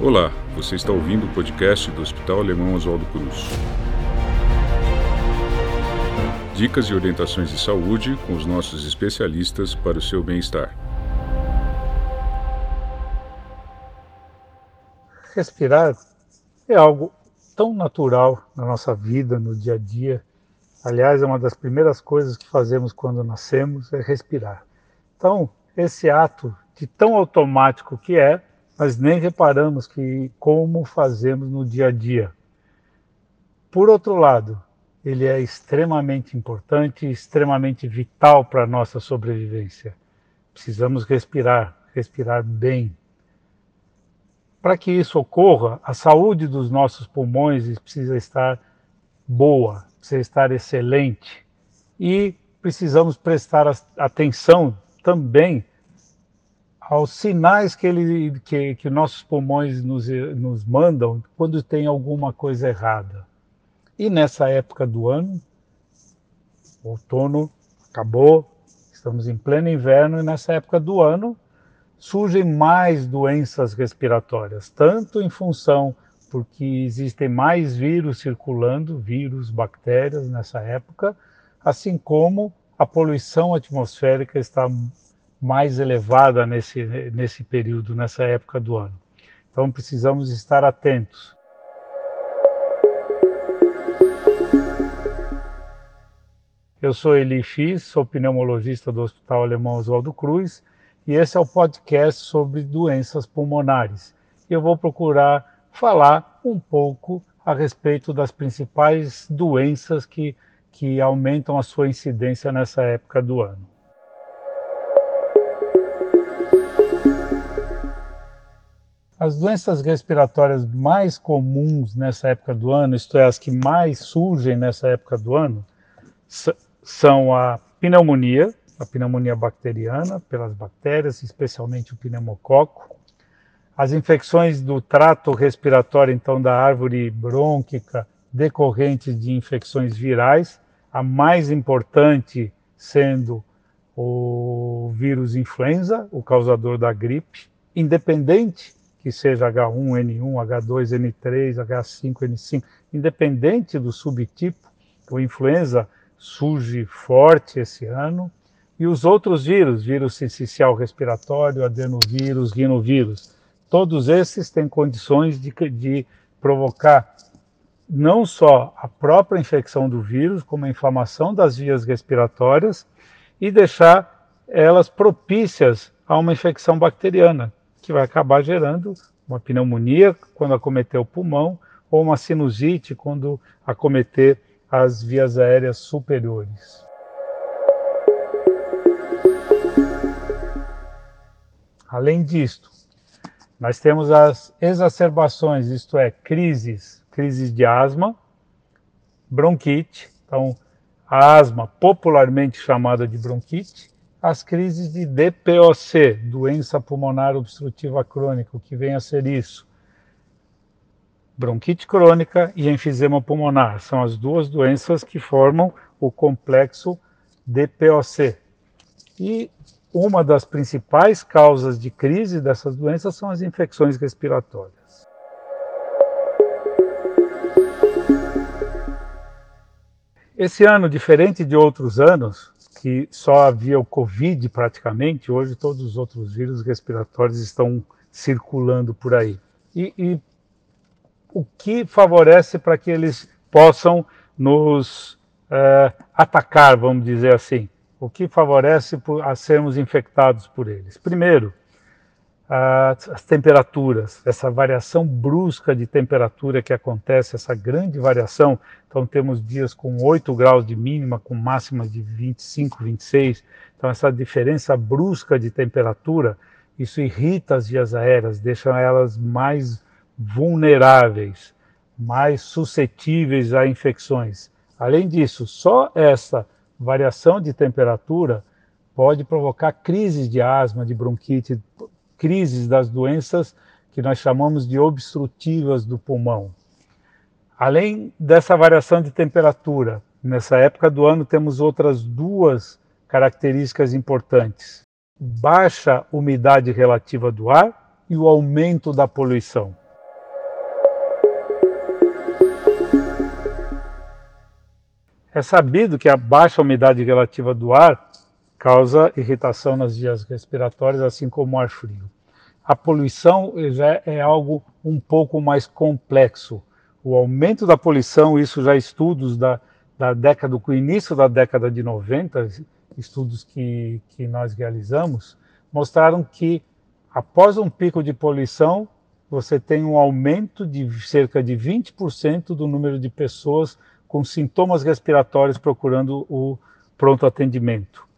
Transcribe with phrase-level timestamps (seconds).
[0.00, 3.48] Olá, você está ouvindo o podcast do Hospital Alemão Oswaldo Cruz.
[6.56, 10.76] Dicas e orientações de saúde com os nossos especialistas para o seu bem-estar.
[15.32, 15.96] Respirar
[16.68, 17.12] é algo
[17.54, 20.24] tão natural na nossa vida, no dia a dia.
[20.84, 24.66] Aliás, é uma das primeiras coisas que fazemos quando nascemos é respirar.
[25.16, 28.42] Então, esse ato de tão automático que é,
[28.78, 32.32] mas nem reparamos que como fazemos no dia a dia.
[33.70, 34.60] Por outro lado,
[35.04, 39.94] ele é extremamente importante extremamente vital para a nossa sobrevivência.
[40.52, 42.96] Precisamos respirar, respirar bem.
[44.62, 48.58] Para que isso ocorra, a saúde dos nossos pulmões precisa estar
[49.26, 51.44] boa, precisa estar excelente.
[52.00, 53.66] E precisamos prestar
[53.98, 55.64] atenção também
[56.88, 62.68] aos sinais que, ele, que, que nossos pulmões nos, nos mandam quando tem alguma coisa
[62.68, 63.26] errada.
[63.98, 65.40] E nessa época do ano,
[66.82, 67.50] outono
[67.90, 68.50] acabou,
[68.92, 71.36] estamos em pleno inverno, e nessa época do ano
[71.98, 75.94] surgem mais doenças respiratórias, tanto em função
[76.30, 81.16] porque existem mais vírus circulando, vírus, bactérias nessa época,
[81.64, 84.68] assim como a poluição atmosférica está
[85.44, 86.82] mais elevada nesse,
[87.12, 88.94] nesse período, nessa época do ano.
[89.52, 91.36] Então precisamos estar atentos.
[96.80, 100.64] Eu sou Eli X, sou pneumologista do Hospital Alemão Oswaldo Cruz
[101.06, 104.14] e esse é o podcast sobre doenças pulmonares.
[104.48, 110.34] Eu vou procurar falar um pouco a respeito das principais doenças que,
[110.72, 113.73] que aumentam a sua incidência nessa época do ano.
[119.18, 124.56] As doenças respiratórias mais comuns nessa época do ano, isto é, as que mais surgem
[124.56, 125.64] nessa época do ano,
[126.82, 132.96] são a pneumonia, a pneumonia bacteriana, pelas bactérias, especialmente o pneumococo,
[133.76, 140.60] as infecções do trato respiratório, então da árvore brônquica, decorrentes de infecções virais,
[140.92, 143.44] a mais importante sendo
[143.96, 153.92] o vírus influenza, o causador da gripe, independente que seja H1N1, H2N3, H5N5, independente do
[153.92, 154.72] subtipo,
[155.10, 158.30] o influenza surge forte esse ano,
[158.80, 163.36] e os outros vírus, vírus sensicial respiratório, adenovírus, rinovírus,
[163.68, 166.06] todos esses têm condições de, de
[166.40, 167.14] provocar
[167.86, 172.86] não só a própria infecção do vírus, como a inflamação das vias respiratórias
[173.38, 177.52] e deixar elas propícias a uma infecção bacteriana,
[177.84, 178.94] que vai acabar gerando
[179.28, 181.58] uma pneumonia quando acometer o pulmão
[181.90, 184.40] ou uma sinusite quando acometer
[184.70, 186.84] as vias aéreas superiores.
[191.88, 192.70] Além disto,
[193.60, 198.16] nós temos as exacerbações, isto é, crises, crises de asma,
[199.30, 200.56] bronquite, então
[201.06, 203.93] a asma popularmente chamada de bronquite,
[204.24, 209.68] as crises de DPOC, doença pulmonar obstrutiva crônica, o que vem a ser isso?
[211.36, 216.98] Bronquite crônica e enfisema pulmonar são as duas doenças que formam o complexo
[217.44, 218.34] DPOC.
[219.20, 219.50] E
[219.92, 225.06] uma das principais causas de crise dessas doenças são as infecções respiratórias.
[230.34, 232.53] Esse ano, diferente de outros anos,
[232.84, 239.14] que só havia o Covid praticamente, hoje todos os outros vírus respiratórios estão circulando por
[239.14, 239.40] aí.
[239.74, 240.20] E, e
[241.32, 244.04] o que favorece para que eles possam
[244.36, 245.18] nos
[245.50, 247.70] é, atacar, vamos dizer assim?
[247.98, 250.98] O que favorece a sermos infectados por eles?
[250.98, 251.54] Primeiro,
[252.48, 258.58] as temperaturas, essa variação brusca de temperatura que acontece, essa grande variação.
[258.86, 263.42] Então, temos dias com 8 graus de mínima, com máxima de 25, 26.
[263.76, 266.36] Então, essa diferença brusca de temperatura,
[266.78, 269.82] isso irrita as vias aéreas, deixa elas mais
[270.18, 271.54] vulneráveis,
[271.98, 274.50] mais suscetíveis a infecções.
[274.78, 276.46] Além disso, só essa
[276.78, 278.44] variação de temperatura
[278.94, 281.60] pode provocar crises de asma, de bronquite,
[282.24, 283.54] crises das doenças
[283.92, 286.54] que nós chamamos de obstrutivas do pulmão.
[287.58, 294.84] Além dessa variação de temperatura, nessa época do ano temos outras duas características importantes:
[295.20, 299.76] baixa umidade relativa do ar e o aumento da poluição.
[305.34, 308.10] É sabido que a baixa umidade relativa do ar
[308.64, 312.10] causa irritação nas vias respiratórias, assim como o ar frio.
[312.64, 316.62] A poluição já é algo um pouco mais complexo.
[317.04, 319.60] O aumento da poluição, isso já estudos da,
[319.98, 322.48] da década, do início da década de 90,
[322.96, 325.36] estudos que, que nós realizamos,
[325.70, 326.62] mostraram que
[327.14, 328.88] após um pico de poluição,
[329.28, 333.78] você tem um aumento de cerca de 20% do número de pessoas
[334.08, 336.56] com sintomas respiratórios procurando o
[336.96, 338.13] pronto atendimento.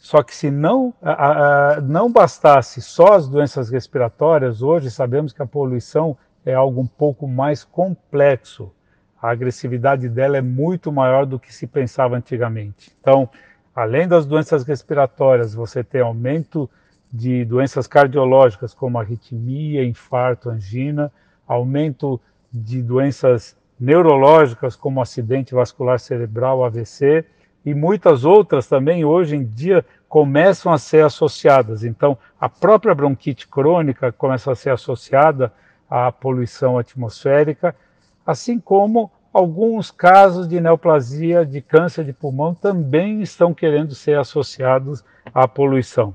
[0.00, 5.42] Só que se não, a, a, não bastasse só as doenças respiratórias, hoje sabemos que
[5.42, 6.16] a poluição
[6.46, 8.72] é algo um pouco mais complexo.
[9.20, 12.92] A agressividade dela é muito maior do que se pensava antigamente.
[13.00, 13.28] Então,
[13.74, 16.70] além das doenças respiratórias, você tem aumento
[17.12, 21.12] de doenças cardiológicas como arritmia, infarto, angina,
[21.46, 22.20] aumento
[22.52, 27.24] de doenças neurológicas como acidente vascular cerebral, AVC,
[27.68, 31.84] e muitas outras também hoje em dia começam a ser associadas.
[31.84, 35.52] Então, a própria bronquite crônica começa a ser associada
[35.88, 37.76] à poluição atmosférica,
[38.26, 45.04] assim como alguns casos de neoplasia de câncer de pulmão também estão querendo ser associados
[45.34, 46.14] à poluição.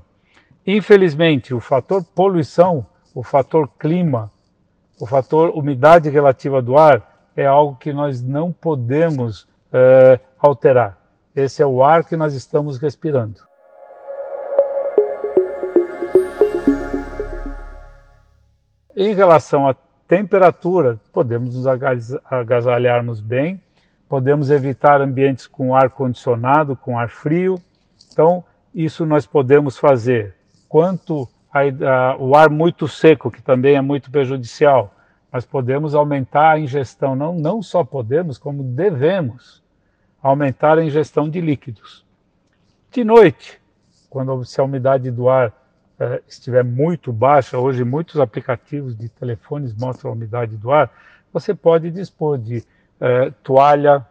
[0.66, 2.84] Infelizmente, o fator poluição,
[3.14, 4.28] o fator clima,
[5.00, 11.03] o fator umidade relativa do ar é algo que nós não podemos é, alterar.
[11.34, 13.40] Esse é o ar que nós estamos respirando.
[18.94, 19.74] Em relação à
[20.06, 21.66] temperatura, podemos nos
[22.30, 23.60] agasalharmos bem,
[24.08, 27.60] podemos evitar ambientes com ar condicionado, com ar frio.
[28.12, 30.36] Então, isso nós podemos fazer.
[30.68, 34.94] Quanto ao ar muito seco, que também é muito prejudicial,
[35.32, 39.63] nós podemos aumentar a ingestão, não, não só podemos, como devemos
[40.24, 42.02] aumentar a ingestão de líquidos.
[42.90, 43.60] De noite,
[44.08, 45.52] quando se a umidade do ar
[46.00, 50.90] eh, estiver muito baixa, hoje muitos aplicativos de telefones mostram a umidade do ar,
[51.30, 52.64] você pode dispor de
[52.98, 54.06] eh, toalha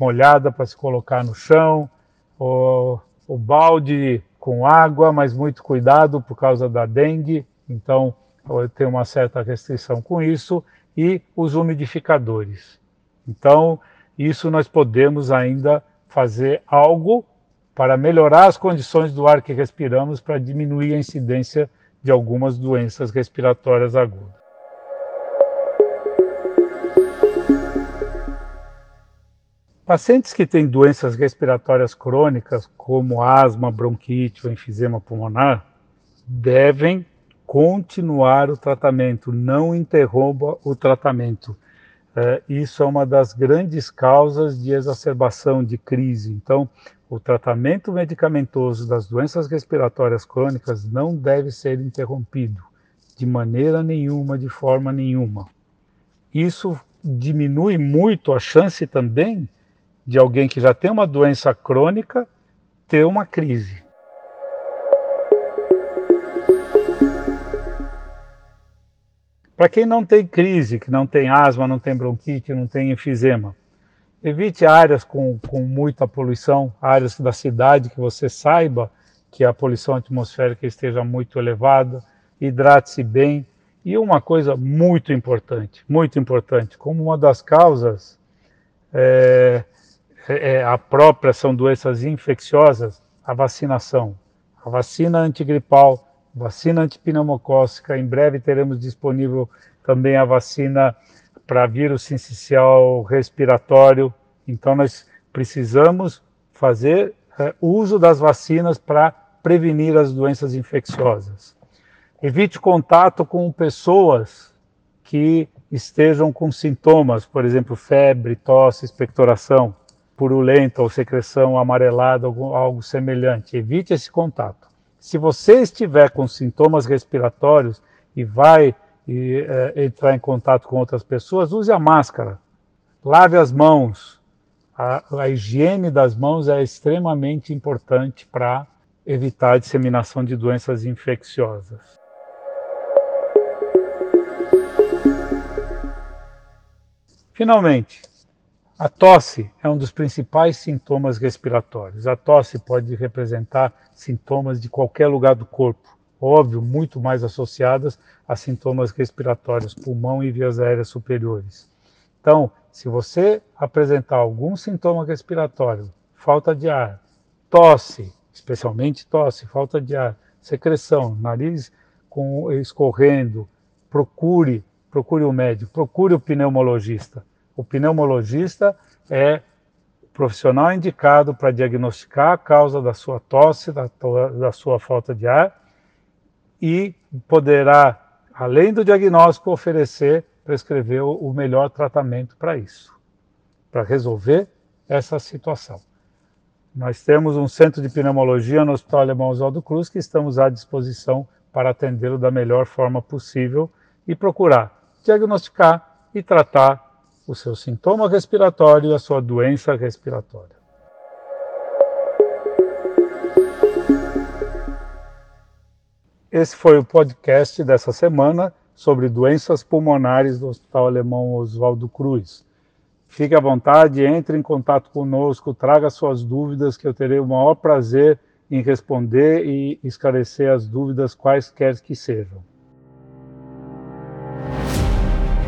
[0.00, 1.88] molhada para se colocar no chão,
[2.36, 8.12] o, o balde com água, mas muito cuidado por causa da dengue, então
[8.74, 10.62] tem uma certa restrição com isso,
[10.96, 12.80] e os umidificadores.
[13.26, 13.80] Então,
[14.18, 17.24] isso nós podemos ainda fazer algo
[17.74, 21.68] para melhorar as condições do ar que respiramos para diminuir a incidência
[22.02, 24.44] de algumas doenças respiratórias agudas.
[29.84, 35.66] Pacientes que têm doenças respiratórias crônicas, como asma, bronquite ou enfisema pulmonar,
[36.26, 37.04] devem
[37.46, 41.54] continuar o tratamento, não interrompa o tratamento.
[42.16, 46.32] É, isso é uma das grandes causas de exacerbação de crise.
[46.32, 46.68] Então,
[47.10, 52.62] o tratamento medicamentoso das doenças respiratórias crônicas não deve ser interrompido
[53.16, 55.46] de maneira nenhuma, de forma nenhuma.
[56.32, 59.48] Isso diminui muito a chance também
[60.06, 62.26] de alguém que já tem uma doença crônica
[62.88, 63.83] ter uma crise.
[69.64, 73.56] Para quem não tem crise, que não tem asma, não tem bronquite, não tem enfisema,
[74.22, 78.90] evite áreas com, com muita poluição, áreas da cidade que você saiba
[79.30, 82.04] que a poluição atmosférica esteja muito elevada,
[82.38, 83.46] hidrate-se bem.
[83.82, 88.18] E uma coisa muito importante, muito importante, como uma das causas
[88.92, 89.64] é,
[90.28, 94.14] é, é a própria são doenças infecciosas, a vacinação.
[94.62, 96.03] A vacina antigripal
[96.34, 97.96] vacina antipneumocócica.
[97.96, 99.48] Em breve teremos disponível
[99.84, 100.96] também a vacina
[101.46, 104.12] para vírus sincicial respiratório.
[104.46, 106.22] Então, nós precisamos
[106.52, 109.10] fazer é, uso das vacinas para
[109.42, 111.54] prevenir as doenças infecciosas.
[112.22, 114.54] Evite contato com pessoas
[115.02, 119.74] que estejam com sintomas, por exemplo, febre, tosse, expectoração
[120.16, 123.56] purulenta ou secreção amarelada, algo semelhante.
[123.56, 124.68] Evite esse contato.
[125.04, 127.82] Se você estiver com sintomas respiratórios
[128.16, 128.74] e vai
[129.06, 132.38] e, é, entrar em contato com outras pessoas, use a máscara,
[133.04, 134.18] lave as mãos.
[134.74, 138.66] A, a higiene das mãos é extremamente importante para
[139.04, 141.82] evitar a disseminação de doenças infecciosas.
[147.34, 148.00] Finalmente,
[148.84, 152.06] a tosse é um dos principais sintomas respiratórios.
[152.06, 157.98] A tosse pode representar sintomas de qualquer lugar do corpo, óbvio, muito mais associadas
[158.28, 161.66] a sintomas respiratórios, pulmão e vias aéreas superiores.
[162.20, 167.02] Então, se você apresentar algum sintoma respiratório, falta de ar,
[167.48, 171.72] tosse, especialmente tosse, falta de ar, secreção, nariz
[172.10, 173.48] com, escorrendo,
[173.88, 177.24] procure, procure o médico, procure o pneumologista.
[177.56, 178.76] O pneumologista
[179.08, 179.40] é
[180.02, 183.88] o profissional indicado para diagnosticar a causa da sua tosse, da,
[184.38, 185.62] da sua falta de ar
[186.60, 186.94] e
[187.28, 188.00] poderá,
[188.32, 192.92] além do diagnóstico, oferecer, prescrever o melhor tratamento para isso,
[193.70, 194.48] para resolver
[194.88, 195.80] essa situação.
[196.74, 201.26] Nós temos um centro de pneumologia no Hospital Alemão Oswaldo Cruz que estamos à disposição
[201.52, 203.70] para atendê-lo da melhor forma possível
[204.08, 206.83] e procurar diagnosticar e tratar
[207.26, 210.56] o seu sintoma respiratório e a sua doença respiratória.
[216.30, 222.44] Esse foi o podcast dessa semana sobre doenças pulmonares do Hospital Alemão Oswaldo Cruz.
[223.06, 227.54] Fique à vontade, entre em contato conosco, traga suas dúvidas, que eu terei o maior
[227.54, 228.18] prazer
[228.50, 232.42] em responder e esclarecer as dúvidas quaisquer que sejam.